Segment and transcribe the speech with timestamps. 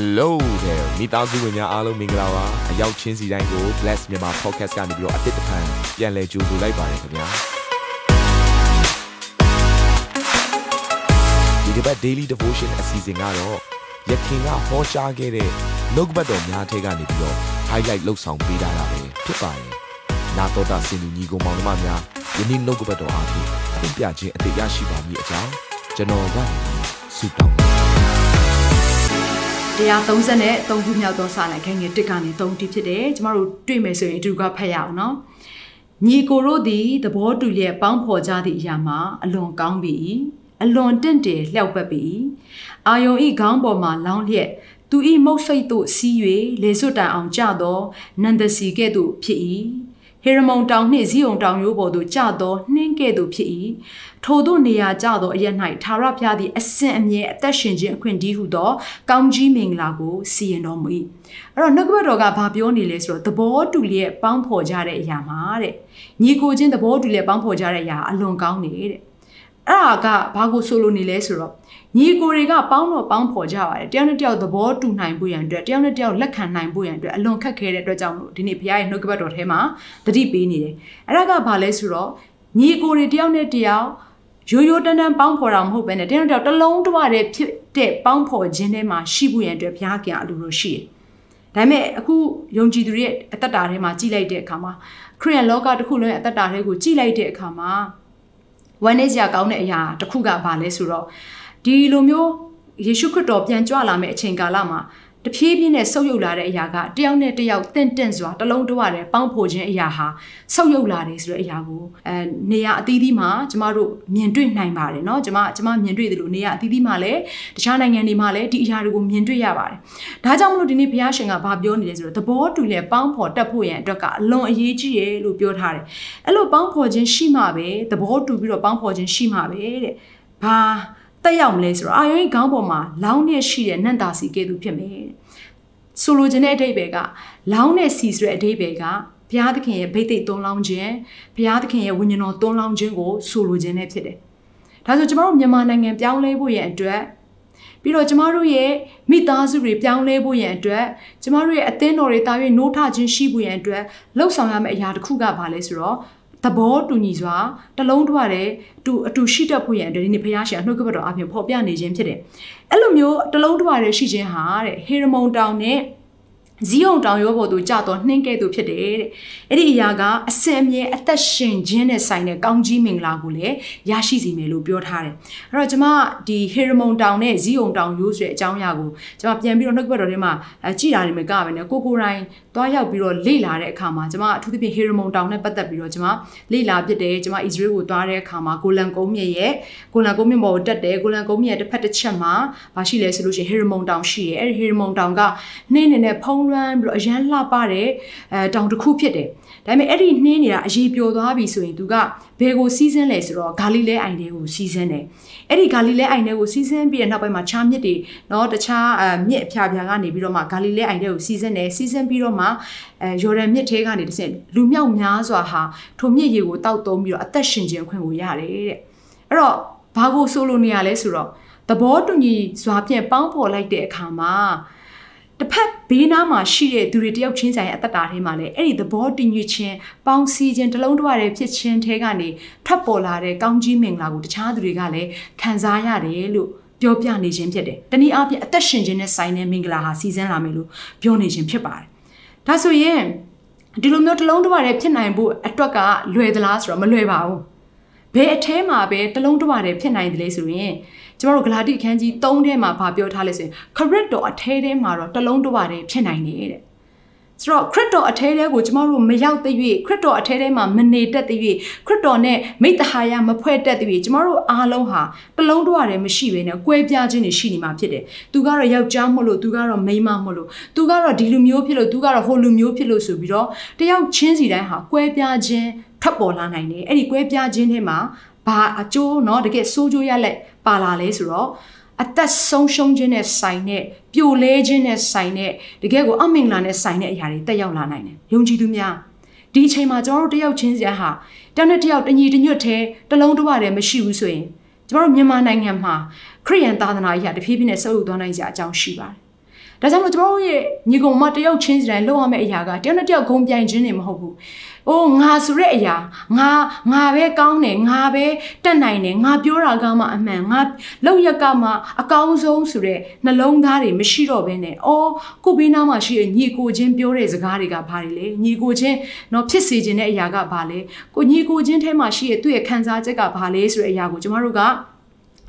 [0.00, 0.30] Hello
[0.64, 5.64] there မိသားစုဝင်များအားလုံးမင်္ဂလာပါအရောက်ချင်းစီတိုင်းကို Bless မြန်မာ Podcast ကနေပြီးတော့အတစ်တဖန်
[5.96, 7.26] ပြန်လည်ကြိုဆိုလိုက်ပါတယ်ခင်ဗျာ
[11.64, 13.58] ဒီတစ်ပတ် Daily Devotion အစီအစဉ်ကတော့
[14.10, 15.48] ယခင်ကဟောကြားခဲ့တဲ့
[15.94, 17.36] နှုတ်ဘတ်တော်များထဲကနေပြီးတော့
[17.70, 19.70] highlight လောက်ဆောင်ပေးထားတာပဲဖြစ်ပါတယ်
[20.36, 22.00] နာတော်တာစင်လူညီကောင်မောင်နှမများ
[22.38, 25.52] ယနေ့နှုတ်ဘတ်တော်အားဖြင့်အပြခြင်းအသေးရရှိပါမည်အကြောင်း
[25.96, 26.44] ကျွန်တော်ကနေ
[27.16, 27.77] ဆုတောင်း
[29.78, 35.14] 130နဲ့3ခုမြောက်သောစာလံခန်းငယ်1ကနေ3တိဖြစ်တယ်ကျမတို့တွေ့မယ်ဆိုရင်အတူကဖတ်ရအောင်နော်
[36.06, 39.96] ညီကိုတို့သည်သဘောတူလျက်ပေါင်းဖော်ကြသည့်အရာမှာအလွန်ကောင်းပြီ
[40.62, 42.04] အလွန်တင့်တယ်လျှောက်ပတ်ပြီ
[42.86, 44.50] အာယုံဤခေါင်းပေါ်မှာလောင်းလျက်
[44.90, 46.16] သူဤမုတ်စိတ်သို့စီး၍
[46.62, 47.78] လေစွတ်တန်အောင်ကြသော
[48.22, 49.40] နန္ဒစီကဲ့သို့ဖြစ်၏
[50.24, 53.48] ဟေရမုန်တောင်နှင့်ဇီးုံတောင်ရိုးပေါ်သို့ကျသောနှင်းကဲ့သို့ဖြစ်၏
[54.24, 55.46] ထိုသို့နေရာကျသောအရ၌
[55.84, 58.70] သာရဖျားသည့်အစင်အမြဲအသက်ရှင်ခြင်းအခွင့်တည်းဟုသော
[59.10, 60.88] ကောင်းကြီးမင်္ဂလာကိုစီရင်တော်မူ၏
[61.56, 65.74] အဲ့တော့နှုတ်ကပတ်တော်ကဘာပြောနေလဲဆိုတော့သဘောတူလျက်ပေါင်းဖော်ကြတဲ့အရာမှာတဲ့
[66.22, 69.07] ညီကိုချင်းသဘောတူလျက်ပေါင်းဖော်ကြတဲ့အရာအလွန်ကောင်းနေတဲ့
[69.68, 71.52] အဲ့ဒါကဘာကိုဆိုလိုနေလဲဆိုတော့
[71.96, 79.60] ညီကိုတွေကပေါင်းတော့ပေါင်းဖော်ကြပါတယ်တယောက်နဲ့တယောက်သဘောတူနိုင်ဖို့ရန်အတွက်တယောက်နဲ့တယောက်လက်ခံနိုင်ဖို့ရန်အတွက်အလွန်ခက်ခဲတဲ့အတွက်ကြောင့်မလို့ဒီနေ့ဘုရားရဲ့နှုတ်ကပတ်တော်ထဲမှာ
[80.06, 80.74] တတိပေးနေတယ်
[81.08, 82.10] အဲ့ဒါကဘာလဲဆိုတော့
[82.58, 83.88] ညီကိုတွေတယောက်နဲ့တယောက်
[84.50, 90.82] ရိုးရိုးတန်းတန်းပေါင်းဖော်တာမဟုတ်ဘဲနဲ့တယောက်တယောက်တစ်လုံးတွတဲ့ဖြစ်တဲ့ပေါင်းဖော်ခြင်းထဲမှာရှိဖို့ရန်အတွက်ဘုရားကအလိုလိုရှိတယ်
[91.54, 92.14] ဒါပေမဲ့အခု
[92.58, 94.72] ယုံကြည်သူတွေရဲ့အသက်တာထဲမှာကြည်လိုက်တဲ့အခါမှာ
[95.20, 97.72] ခရိယန်လောကတစ်ခုလုံးရဲ့အသက်တာတွေကိုကြည်လိုက်တဲ့အခါမှာ
[98.84, 101.04] ဝမ်းနည်းစရာကောင်းတဲ့အရာတစ်ခုကဘာလဲဆိုတော့
[101.64, 102.30] ဒီလိုမျိုး
[102.86, 104.80] ယေရှုခရစ်တော်ပြန်ကြွလာမယ့်အချိန်ကာလမှာ
[105.25, 110.07] တဖြည်းဖြည်းနဲ့ဆုပ်ယုပ်လာတဲ့အရာကတယောက်နဲ့တယောက်တင့်တင့်စွာတလုံးတဝတယ်ပေါင်းဖို့ခြင်းအရာဟာ
[110.55, 112.15] ဆုပ်ယုပ်လာတယ်ဆိုတဲ့အရာကိုအဲ
[112.51, 117.19] နေရာအသီးသီးမှာကျမတို့မြင်တွေ့နိုင်ပါတယ်เนาะကျမကျမမြင်တွေ့တယ်လို့နေရာအသီးသီးမှာလည်း
[117.55, 119.77] တခြားနိုင်ငံတွေမှာလည်းဒီအရာတွေကိုမြင်တွေ့ရပါတယ်
[120.23, 125.85] ဒါကြောင့်မလို့ဒီနေ့ဘုရားရှင်ကဘာပြောနေလဲဆိုတော့သဘောတူလဲပေါင်းဖော်တက်ဖို့ရန်အတွက်ကအလွန်အရေးကြီးရလို့ပြောထားတယ်
[126.25, 129.47] အဲ့လိုပေါင်းဖော်ခြင်းရှိမှပဲသဘောတူပြီးတော့ပေါင်းဖော်ခြင်းရှိမှပဲ
[129.83, 129.93] တဲ့
[130.43, 130.57] ဘာ
[131.28, 135.06] တက်ရောက်မလဲဆိုတော့အာယုံခေါင်းပေါ်မှာလောင်းနဲ့ရှိတဲ့နန့်တာစီကဲ့သို့ဖြစ်မယ်
[136.02, 136.98] ဆိုလိုချင်တဲ့အဓိပ္ပာယ်က
[137.52, 138.84] လောင်းနဲ့စီဆိုတဲ့အဓိပ္ပာယ်က
[139.30, 140.92] ဘုရားသခင်ရဲ့ဗိသိက်သွန်းလောင်းခြင်း
[141.36, 144.16] ဘုရားသခင်ရဲ့ဝိညာဉ်တော်သွန်းလောင်းခြင်းကိုဆိုလိုခြင်းနဲ့ဖြစ်တယ်။
[144.86, 147.00] ဒါဆိုကျမတို့မြန်မာနိုင်ငံပြောင်းလဲဖို့ရဲ့အတွက်
[147.82, 148.70] ပြီးတော့ကျမတို့ရဲ့
[149.10, 150.84] မိသားစုတွေပြောင်းလဲဖို့ရန်အတွက်
[151.22, 153.82] ကျမတို့ရဲ့အသင်းတော်တွေတာ၍နိုးထခြင်းရှိဖို့ရန်အတွက်
[154.18, 155.96] လှုပ်ဆောင်ရမယ့်အရာတစ်ခုကဘာလဲဆိုတော့
[156.44, 157.36] သဘောတူညီစွာ
[157.78, 158.48] တလုံးတွတဲ့
[158.86, 162.18] တူအတူရှိတတ်ဖို့ရန်အတွက်ဒီနေ့ဖရားရှင်အနှုတ်ကပတ်တော်အပြင်ဖော်ပြနေခြင်းဖြစ်တယ်။
[162.70, 165.78] အဲ့လိုမျိုးတလုံးတွတဲ့ရှိခြင်းဟာတဲ့ဟေရမုန်တောင်နဲ့
[166.68, 169.08] ဇီးုံတောင်ရောပေါ်သို့ကြတော့နှင်းကဲ့သို့ဖြစ်တယ်တဲ့
[169.50, 173.54] အဲ့ဒီအရာကအစင်အမြဲအသက်ရှင်ခြင်းနဲ့ဆိုင်တဲ့ကောင်းကြီးမင်္ဂလာကိုလည်း
[173.90, 175.14] ရရှိစီမယ်လို့ပြောထားတယ်
[175.52, 175.86] အဲ့တော့ကျွန်မ
[176.28, 178.88] ဒီဟေရမုန်တောင်နဲ့ဇီးုံတောင်ရိုးဆိုတဲ့အကြောင်းအရာကို
[179.20, 180.32] ကျွန်မပြန်ပြီးတော့နှုတ်ကပတ်တော်ထဲမှာ
[180.78, 182.22] ကြည်တာတွေမကပဲねကိုကိုတိုင်း
[182.54, 186.08] သွားရောက်ပြီးတော့လေ့လာတဲ့အခါမှာကျွန်မအထူးသဖြင့်ဟေရမုန်တောင်နဲ့ပတ်သက်ပြီးတော့ကျွန်မ
[186.52, 189.52] လေ့လာဖြစ်တယ်ကျွန်မအစ္စရေးကိုသွားတဲ့အခါမှာကိုလန်ကုန်းမြစ်ရဲ့
[189.94, 192.32] ကိုလန်ကုန်းမြစ်ပေါ်ကိုတက်တယ်ကိုလန်ကုန်းမြစ်ရဲ့တစ်ဖက်တစ်ချက်မှာ
[192.76, 195.20] မရှိလဲဆိုလို့ရှိရင်ဟေရမုန်တောင်ရှိတယ်အဲ့ဒီဟေရမုန်တောင်က
[195.72, 197.88] နှင်းနေနဲ့ဖုံးလွှမ်းပြီးတော့အရန်လှပတဲ့
[198.32, 199.28] အဲတောင်တစ်ခုဖြစ်တယ်။
[199.66, 201.94] ဒါပေမဲ့အဲ့ဒီနှင်းနေတာအရေးပျော်သွားပြီဆိုရင်သူက
[202.40, 205.04] ဘယ်ကိုစီးဆင်းလဲဆိုတော့ဂါလိလဲအိုင်တဲကိုစီးဆင်းတယ်။
[205.50, 207.94] အဲ့ဒီဂါလိလဲအိုင်တဲကိုစီးဆင်းပြီးတဲ့နောက်ပိုင်းမှာခြားမြစ်တွေ
[208.30, 212.46] နော်တခြားအမြစ်အဖြာဖြာကနေပြီးတော့မှဂါလိလဲအိုင်တဲကိုစီးဆင်းတယ်စီးဆင်းပြီးတော့မှ
[213.02, 215.62] အဲယော်ဒန်မြစ်ထဲကနေတဆင့်လူမြောက်များစွာဟာ
[215.98, 218.78] ထိုမြစ်ရေကိုတောက်သုံးပြီးတော့အသက်ရှင်ခြင်းခွင့်ကိုရတယ်တဲ့။
[219.30, 219.56] အဲ့တော့
[219.96, 221.28] ဘာကိုဆိုလိုနေရလဲဆိုတော့
[221.68, 224.34] သဘောတူညီစွာဖြင့်ပေါင်းဖော်လိုက်တဲ့အခါမှာ
[225.38, 229.76] တစ်ဖက် ဘေးနားမှာရှိတဲ့သူတွေတယောက်ချင်းဆိုင်ရဲ့အသက်တာထဲမှာလည်းအဲ့ဒီသဘောတည်ညွတ်ခြင်း
[230.06, 232.28] ပေါင်းစည်းခြင်းတလုံးတဝတဲ့ဖြစ်ခြင်းထဲကနေ
[232.66, 235.08] ထွက်ပေါ်လာတဲ့ကောင်းကြီးမင်္ဂလာကိုတခြားသူတွေကလည်း
[235.40, 236.48] ခံစားရတယ်လို့
[236.80, 240.68] ပြောပြနေခြင်းဖြစ်တယ်။တနည်းအားဖြင့်အသက်ရှင်ခြင်းနဲ့ဆိုင်တဲ့မင်္ဂလာဟာစီစဉ်လာမယ်လို့
[241.02, 241.86] ပြောနေခြင်းဖြစ်ပါတယ်။
[242.46, 243.02] ဒါဆိုရင်
[243.82, 245.78] ဒီလိုမျိုးတလုံးတဝတဲ့ဖြစ်နိုင်ဖို့အတွက်က
[246.14, 247.40] လွယ်သလားဆိုတော့မလွယ်ပါဘူး။
[248.14, 250.72] ဘယ်အထဲမှာပဲတလုံးတဝတဲ့ဖြစ်နိုင်တယ်လဲဆိုရင်
[251.19, 256.61] ကျမတို့ဂလာတိအခန်းကြီး3ထဲမှာဗာပြောထားလဲဆိုရင်ခရစ်တော်အထဲထဲမှာတော့တလုံးတဝတည်းဖြစ်နိုင်နေတဲ့
[257.41, 259.55] ဆိုတော့ခရစ်တော်အထဲထဲကိုကျမတို့မရောက်သေး၍
[259.85, 261.39] ခရစ်တော်အထဲထဲမှာမနေတတ်သေး၍
[261.87, 265.01] ခရစ်တော်နဲ့မိတ္တဟာယမဖွဲ့တတ်သေး၍ကျမတို့အားလုံးဟာ
[265.37, 273.47] တလုံးတဝတည်းမရှိဘဲနဲ့ကွဲပြားခြင်းတွေရှိနေမှာဖြစ်တယ်။သူကတော့ယောက်ျားမို့လို့သူကတော့မိန်းမမို့လို့သူကတော့ဒီလူမျိုးဖြစ်လို့သူကတော့ဟိုလူမျိုးဖြစ်လို့ဆိုပြီးတော့
[273.79, 275.67] တယောက်ချင်းစီတိုင်းဟာကွဲပြားခြင်း
[276.01, 277.97] ထွက်ပေါ်လာနိုင်တယ်။အဲ့ဒီကွဲပြားခြင်းထဲမှာ
[278.47, 280.37] ဘာအကျိုးเนาะတကယ်စိုးကျိုးရလက်
[280.68, 281.48] ပါလာလဲဆိုတော့
[282.02, 283.82] အသက်ဆုံးရှုံးခြင်းနဲ့ဆိုင်တဲ့
[284.12, 288.94] ပြိုလဲခြင်းနဲ့ဆိုင်တဲ့တကယ်ကိုအမင်္ဂလာနဲ့ဆိုင်တဲ့အရာတွေတက်ရောက်လာနိုင်တယ်။ယုံကြည်သူများ
[289.52, 291.10] ဒီအချိန်မှာကျွန်တော်တို့တယောက်ချင်းစီဟာ
[291.56, 294.44] တယောက်နဲ့တယောက်တညီတညွတ်သေးတလုံးတဝတည်းမရှိဘူးဆိုရင်
[294.88, 295.94] ကျွန်တော်တို့မြန်မာနိုင်ငံမှာ
[296.46, 299.16] ခရိယန်သာသနာကြီးဟာတဖြည်းဖြည်းနဲ့ဆုပ်ယူသွားနိုင်ကြအကြောင်းရှိပါတယ်။
[299.82, 300.60] ဒါကြောင့်မို့ကျွန်တော်တို့ရဲ့
[300.90, 304.34] ညီကောင်မတယောက်ချင်းစီတိုင်းလုပ်ရမယ့်အရာကတယောက်နဲ့တယောက်ဂုံပြိုင်ခြင်းနေမဟုတ်ဘူး။
[304.88, 305.96] အိုးငါဆိုတဲ့အရာ
[306.38, 306.50] ငါ
[306.92, 308.26] ငါပဲကောင်းတယ်ငါပဲ
[308.64, 310.60] တက်နိုင်တယ်ငါပြောတာကမှအမှန်ငါ
[311.04, 311.70] လောက်ရက်ကမှ
[312.00, 315.10] အကောင်းဆုံးဆိုတဲ့နှလုံးသားတွေမရှိတော့ဘဲနဲ့အော်
[315.44, 318.96] ကိုဘေးနားမှာရှိတဲ့ညီကိုချင်းပြောတဲ့စကားတွေကဘာတွေလဲညီကိုချင်း
[319.32, 320.78] တော့ဖြစ်စေခြင်းတဲ့အရာကဘာလဲ
[321.14, 324.62] ကိုညီကိုချင်းထဲမှာရှိတဲ့သူ့ရဲ့ခံစားချက်ကဘာလဲဆိုတဲ့အရာကိုကျမတို့က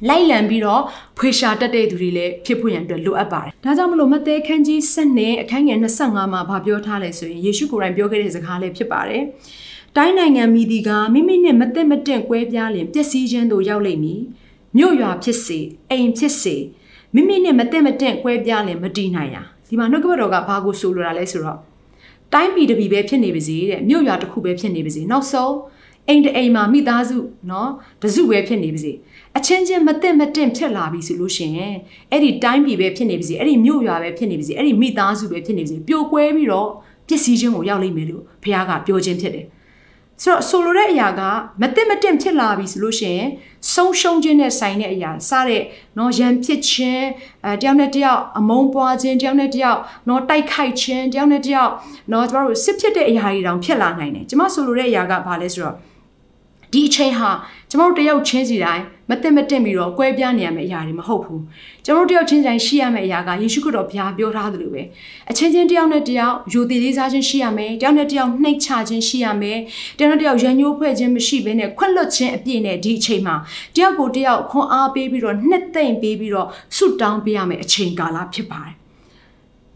[0.07, 0.81] လိုက်လံပြီးတော့
[1.17, 9.21] ဖွေရှာတက်တဲ့သူတွေလည်းဖြစ်ဖို့ရန်အတွက်လိုအပ်ပါတယ်။ဒါကြောင့်မလို့မဿဲခန်းကြီး7နဲ့အခန်းငယ်25မှာဗာပြောထားလဲဆိုရင်ယေရှုကိုယ်တိုင်ပြောခဲ့တဲ့စကားလည်းဖြစ်ပါတယ်။
[9.97, 14.21] တိုင်းနိုင်ငံမိဒီကမိမိနဲ့မသက်မတင့်ကွဲပြားလင်ပျက်စီးခြင်းတို့ရောက်လိမ့်မည်။
[14.77, 15.59] မြို့ရွာဖြစ်စေ
[15.91, 16.55] အိမ်ဖြစ်စေ
[17.15, 19.37] မိမိနဲ့မသက်မတင့်ကွဲပြားလင်မတည်နိုင်ရ။
[19.69, 21.59] ဒီမှာနှုတ်ကပတ်တော်ကဘာကိုဆိုလိုတာလဲဆိုတော့
[22.33, 25.53] တိုင်းပြည်တစ်ပြည်ပဲဖြစ်နေပါစေတဲ့မြို့ရွာတစ်ခုပဲဖြစ်နေပါစေနောက်ဆုံး
[26.08, 27.18] အိမ်တအိမ်မှာမိသားစု
[27.48, 27.68] เนาะ
[28.02, 28.92] တစုပဲဖြစ်နေပါစေ
[29.36, 31.74] အချင်းချင်းမသိမတင့်ဖြစ်လာပြီဆိုလို့ရှိရင်
[32.10, 36.68] အဲ့ဒီတိုင်းပြည်ပဲဖြစ်နေပါစေအဲ့ဒီမြို့ရွာပဲဖြစ်နေပါစေအဲ့ဒီမိသားစုပဲဖြစ်နေပါစေပျို့ကွဲပြီးတော့
[37.08, 39.46] ပျက်စီးခြင်းကိုရောက်လိမ့်မယ်လို့ဘုရားကပြောခြင်းဖြစ်တယ်
[40.22, 41.20] ဆိုတော့ဆိုလိုတဲ့အရာက
[41.60, 43.28] မသိမတင့်ဖြစ်လာပြီဆိုလို့ရှိရင်
[43.72, 45.62] ဆုံးရှုံးခြင်းနဲ့ဆိုင်တဲ့အရာစတဲ့
[45.98, 47.06] နော်ရန်ဖြစ်ခြင်း
[47.44, 49.78] အဲတယောက်နဲ့တယောက်အမုန်းပွားခြင်းတယောက်နဲ့တယောက်
[50.08, 51.70] နော်တိုက်ခိုက်ခြင်းတယောက်နဲ့တယောက်
[52.12, 55.74] နော်ကျမတို့စစ်ဖြစ်တဲ့အရာတွေတောင်ဖြစ်လာနိုင်တယ်ကျမဆိုလိုတဲ့အရာကဘာလဲဆိုတော့
[56.73, 57.29] ဒီအချိန်ဟာ
[57.69, 61.41] ကျမတို့တယောက်ချင်းစီတိုင်းမသိမတင်ပြီးတော့ကွဲပြားနေရမယ့်အရာတွေမဟုတ်ဘူး
[61.85, 64.81] ကျမတို့တယောက်ချင်းတိုင်းရှိရမယ့်အရာကယေရှုခရစ်တော်ဘုရားပြောထားသလိုပဲ
[65.29, 69.59] အချင်းချင်းတယောက်နဲ့တယောက်ယိုတည်လေးစားခြင်းရှိရမယ်တယောက်နဲ့တယောက်နှိတ်ချခြင်းရှိရမယ်
[69.97, 73.35] တယောက်နဲ့တယောက်ရန်ညှိုးဖွဲ့ခြင်းမရှိဘဲနဲ့ခွက်လွတ်ခြင်းအပြည့်နဲ့ဒီအချိန်မှာ
[73.75, 78.78] တယောက်ကိုတယောက်ခွန်အားပေးပြီးတော့နှစ်သိမ့်ပေးပြီးတော့ဆုတောင်းပေးရမယ့်အချိန်ကာလဖြစ်ပါတယ်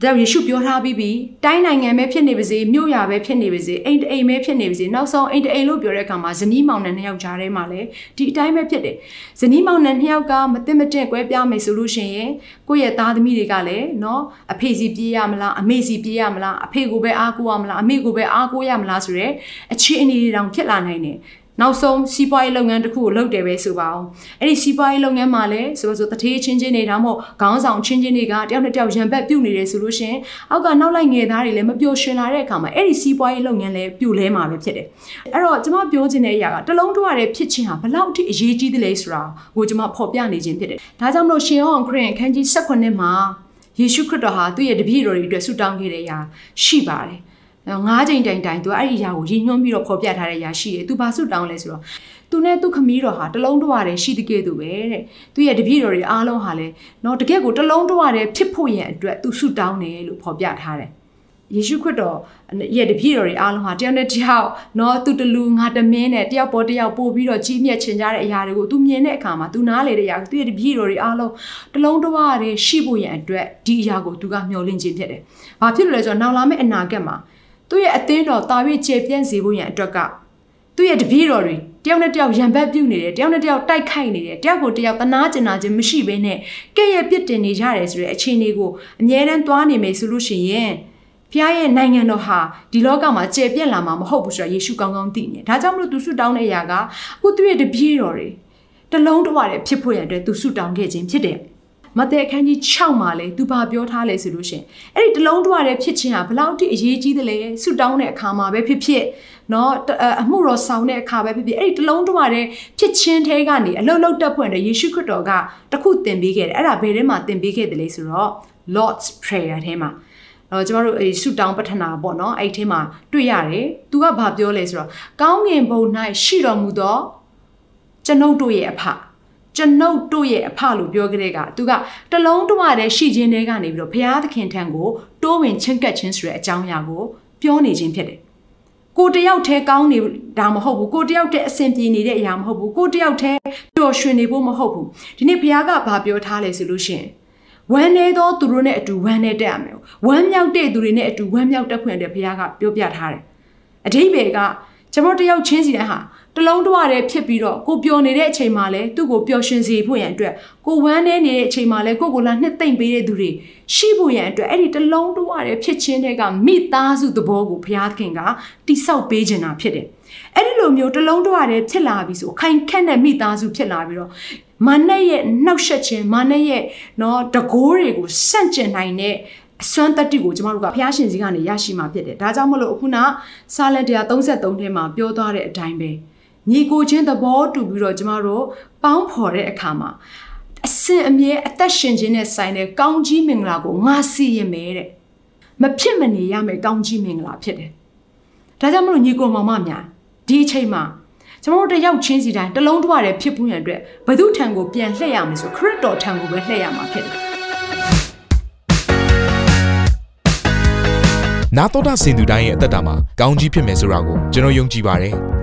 [0.04, 1.10] ဒါယေရှုပြောထားပြီးပြီ
[1.46, 8.96] တိုင်းနိုင်ငံပဲဖြစ်နေပါစေမြို့ရာပဲဖြစ်နေပါစေအိမ်တအိမ်ပဲဖြစ်နေပါစေနောက်ဆုံးအိမ်တအိမ်လို့ပြောတဲ့အခါမှာဇနီးမောင်နှံနှစ်ယောက်ကြားထဲမှာလည်းဒီအတိုင်းပဲဖြစ်တယ်
[9.40, 12.32] ဇနီးမောင်နှံနှစ်ယောက်ကမသိမတင့်ကွဲပြားမယ်ဆိုလို့ရှင်ရင်
[12.68, 14.22] ကိုယ့်ရဲ့သားသမီးတွေကလည်းနော်
[14.54, 19.28] အဖေစီပြေးရမလားအမေစီပြေးရမလားအဖေကိုပဲအားကိုးရမလားအမေကိုပဲအားကိုးရမလားဆိုရဲ
[19.74, 21.18] အခြေအနေတွေတောင်ဖြစ်လာနိုင်တယ်
[21.62, 24.06] နောက်ဆုံးစီးပွားရေးလုပ်ငန်းတစ်ခုကိုလုပ်တယ်ပဲဆိုပါအောင်
[24.42, 30.16] အဲ့ဒီစီးပွားရေးလုပ်ငန်းမှာလည်းဆိုတော့ဆိုတထေးချင်းချင်းတွေဒါမှမဟုတ်ခေါင်းဆောင်ချင်းချင်းတွေကတယောက်နဲ့တယောက်ရံပတ်ပြုတ်နေတယ်ဆိုလို့ရှင်
[30.52, 34.88] အောက်ကနောက်လိုက်ငယ်သားတွေလည်းမပျော်ရွှင်လာတဲ့အခါမှာအဲ့ဒီစီးပွားရေးလုပ်ငန်းလည်းပြိုလဲမှာပဲဖြစ်တယ်
[35.34, 39.24] အဲ့တော့ကျွန်မပြောချင်တဲ့အရာကတလုံးတွရတဲ့ဖြစ်ချင်းဟာဘလောက်အထိအရေးကြီးသလဲဆိုတာ
[39.56, 43.14] ကိုကျွန်မဖော်ပြနေခြင်းဖြစ်တယ်ဒါကြောင့်မလို့ရှင်ဟောင်းခရစ်အခန်းကြီး16မှာ
[43.80, 46.18] ယေရှုခရစ်တော်ဟာသူ့ရဲ့တပည့်တော်တွေအတွက်ဆုတောင်းခဲ့တဲ့အရာ
[46.64, 47.20] ရှိပါတယ်
[47.88, 51.82] ငါးချိန်တိုင်တိုင်သူအဲ့ဒီຢာကိုရည်ညွှန်းပြီးတော့ဖော်ပြထားတဲ့ຢာရှိတယ်သူဘာဆွတောင်းလဲဆိုတော့
[52.32, 55.02] သူနဲ့သူခမီးတော်ဟာတလုံးတဝရယ်ရှိတကယ်သူပဲတဲ့
[55.34, 56.68] သူရဲ့တပြည့်တော်တွေအားလုံးဟာလဲ
[57.06, 60.92] နော်တကယ်ကိုတလုံးတဝရယ်ဖြစ်ဖို့ရန်အတွက်သူဆွတောင်းတယ်လို့ဖော်ပြထားတယ်
[61.56, 62.18] ယေရှုခရစ်တော်
[62.78, 64.48] ရဲ့တပြည့်တော်တွေအားလုံးဟာတယောက်နဲ့တယောက်
[64.80, 71.32] နော်သူတလူငါတမင်းနဲ့တယောက်ပေါ်တယောက်ပို့ပြီးတော့ကြီးမြတ်ချင်ကြတဲ့အရာတွေကိုသူမြင်တဲ့အခါမှာသူနားလေတဲ့အရာသူရဲ့တပြည့်တော်တွေအားလုံး
[71.74, 75.22] တလုံးတဝရယ်ရှိဖို့ရန်အတွက်ဒီအရာကိုသူကမျှော်လင့်ခြင်းဖြစ်တယ်။
[75.62, 77.16] ဘာဖြစ်လို့လဲဆိုတော့နောက်လာမယ့်အနာဂတ်မှာ
[77.74, 79.98] သူ့ရဲ့အသင်းတော်တာ၍ကျေပြန့်စေဖို့ရန်အတွက်က
[80.76, 81.56] သူ့ရဲ့တပည့်တော်တွေ
[81.86, 86.38] တယောက်နဲ့တယောက်ရံပတ်ပြုတ်နေတယ်တယောက်နဲ့တယောက်တိုက်ခိုက်နေတယ်တယောက်ကိုတယောက်တနာကျင်နာခြင်းမရှိဘဲနဲ့
[86.78, 88.70] ကဲ့ရဲ့ပြစ်တင်နေကြတယ်ဆိုတဲ့အခြေအနေကို
[89.02, 90.72] အမြဲတမ်းသွားနေမယ်ဆိုလို့ရှိရင်
[91.32, 92.40] ဖခင်ရဲ့နိုင်ငံတော်ဟာ
[92.72, 96.80] ဒီလောကမှာကျေပြန့်လာမှာမဟုတ်ဘူးဆိုတော့ယေရှုကောင်းကောင်းသိနေတယ်ဒါကြောင့်မလို့သူဆုတောင်းတဲ့အရာကအ
[97.22, 98.28] ခုသူ့ရဲ့တပည့်တော်တွေ
[98.92, 101.38] တလုံးတဝရဖြစ်ဖို့ရတဲ့သူဆုတောင်းခဲ့ခြင်းဖြစ်တယ်
[101.99, 104.63] မဿဲအခန်းကြီး6မှာလေသူဘာပြောထားလဲဆိုလို့ရှင်
[104.97, 109.05] အဲ့ဒီတလုံးတွရတဲ့ဖြစ်ခြင်းဟာဘလောက်ထိအရေးကြီးသလဲဆူတောင်းတဲ့အခါမှာပဲဖြစ်ဖြစ်
[109.51, 109.69] เนาะ
[110.23, 112.45] အမှုတော်ဆောင်တဲ့အခါပဲဖြစ်ဖြစ်အဲ့ဒီတလုံးတွရတဲ့
[112.79, 115.31] ဖြစ်ခြင်းထဲကနေအလုံးလုံးတက်ဖွင့်တဲ့ယေရှုခရစ်တော်က
[115.73, 118.31] တခုသင်ပေးခဲ့တယ်အဲ့ဒါဘယ်ထဲမှာသင်ပေးခဲ့တယ်လဲဆိုတော့
[118.75, 119.91] Lord's Prayer ထဲမှာ
[120.51, 122.81] တော့ကျမတို့အဲဆူတောင်းပတ္ထနာပေါ့နော်အဲ့ထဲမှာ
[123.13, 124.89] တွေ့ရတယ်။ तू ကဘာပြောလဲဆိုတော့
[125.21, 125.83] ကောင်းငင်ဘုံ၌
[126.25, 126.97] ရှိတော်မူသော
[128.07, 128.83] ကျွန်ုပ်တို့ရဲ့အဖ
[129.58, 131.72] ကျွန်ုပ်တို့ရဲ့အဖလို့ပြောကြတဲ့ကသူက
[132.12, 134.88] တလုံးတဝတည်းရှိခြင်းတွေကနေပြီးတော့ဘုရားသခင်ထံကို
[135.24, 137.02] တိုးဝင်ချင့်ကပ်ခြင်းဆိုတဲ့အကြောင်းအရာကို
[137.42, 138.20] ပြောနေခြင်းဖြစ်တယ်။
[138.98, 140.00] ကိုတယောက်တည်းကောင်းနေ
[140.40, 143.40] တာမဟုတ်ဘူးကိုတယောက်တည်းအဆင်ပြေနေတဲ့အရာမဟုတ်ဘူးကိုတယောက်တည်း
[143.76, 147.08] ပျော်ရွှင်နေဖို့မဟုတ်ဘူးဒီနေ့ဘုရားကဘာပြောထားလဲဆိုလို့ရှိရင်
[147.74, 153.22] ဝမ်းနေသောသူတို့နဲ့အတူဝမ်းနေတတ်ရမယ်။ဝမ်းမြောက်တဲ့သူတွေနဲ့အတူဝမ်းမြောက်တတ်ခွင့်တဲ့ဘုရားကပြောပြထားတယ်။
[153.88, 154.40] အဓိပ္ပာယ်က
[154.94, 156.00] ကျွန်တော်တယောက်ချင်းစီတိုင်းဟာ
[156.36, 160.34] တလုံးတဝရဲဖြစ်ပြီးတော့ကိုပျော်နေတဲ့အချိန်မှာလည်းသူ့ကိုပျော်ရွှင်စေဖို့ရန်အတွက်
[160.66, 163.30] ကိုဝမ်းနေနေတဲ့အချိန်မှာလည်းကိုကိုလာနှစ်သိမ့်ပေးတဲ့သူတွေ
[163.76, 168.20] ရှိဖို့ရန်အတွက်အဲ့ဒီတလုံးတဝရဲဖြစ်ခြင်းတွေကမိသားစုသဘောကိုဘုရားသခင်က
[168.68, 169.86] တိဆောက်ပေးခြင်းတာဖြစ်တယ်။
[170.36, 174.12] အဲ့ဒီလိုမျိုးတလုံးတဝရဲဖြစ်လာပြီဆိုခိုင်ခက်တဲ့မိသားစုဖြစ်လာပြီးတော့
[174.68, 176.64] မာနရဲ့နှောက်ယှက်ခြင်းမာနရဲ့
[177.02, 179.16] နော်တကိုးတွေကိုစန့်ကျင်နိုင်တဲ့
[179.62, 182.98] အစွမ်းတတ္တိကိုကျမတို့ကဘုရားရှင်စီကနေရရှိမှာဖြစ်တယ်။ဒါကြောင့်မလို့အခုန
[183.56, 185.92] စာလန်133ထဲမှာပြောသွားတဲ့အတိုင်းပဲ
[186.52, 188.44] ညီကိုချင်းသဘောတူပြီးတော့ကျမတို့
[188.84, 189.90] ပေါင်းဖော်တဲ့အခါမှာ
[190.66, 194.88] အစင်အမြဲအသက်ရှင်ခြင်းနဲ့ဆိုင်တဲ့ကောင်းကြီးမင်္ဂလာကိုငါစီရင်မယ်တဲ့
[195.62, 197.72] မဖြစ်မနေရမယ်ကောင်းကြီးမင်္ဂလာဖြစ်တယ်
[198.60, 199.84] ဒါကြောင့်မလို့ညီကိုမောင်မများ
[200.28, 200.84] ဒီအချိန်မှာ
[201.44, 207.18] ကျွန်တော်တို့တယောက်ချင်းစီတိုင်းတလုံးတစ်ဝတည်းဖြစ်ပွင့်ရတဲ့ဘု து ထံကိုပြန်လှည့်ရမယ်ဆိုခရစ်တော်ထံကိုပဲလှည့်ရမှာဖြစ်တယ်
[211.58, 215.16] နာတော်တာစင်သူတိုင်းရဲ့အသက်တာမှာကောင်းကြီးဖြစ်မယ်ဆိုတာကိုကျွန်တော်ယုံကြည်ပါတယ်။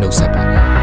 [0.00, 0.77] နှုတ်ဆက်ပါတယ်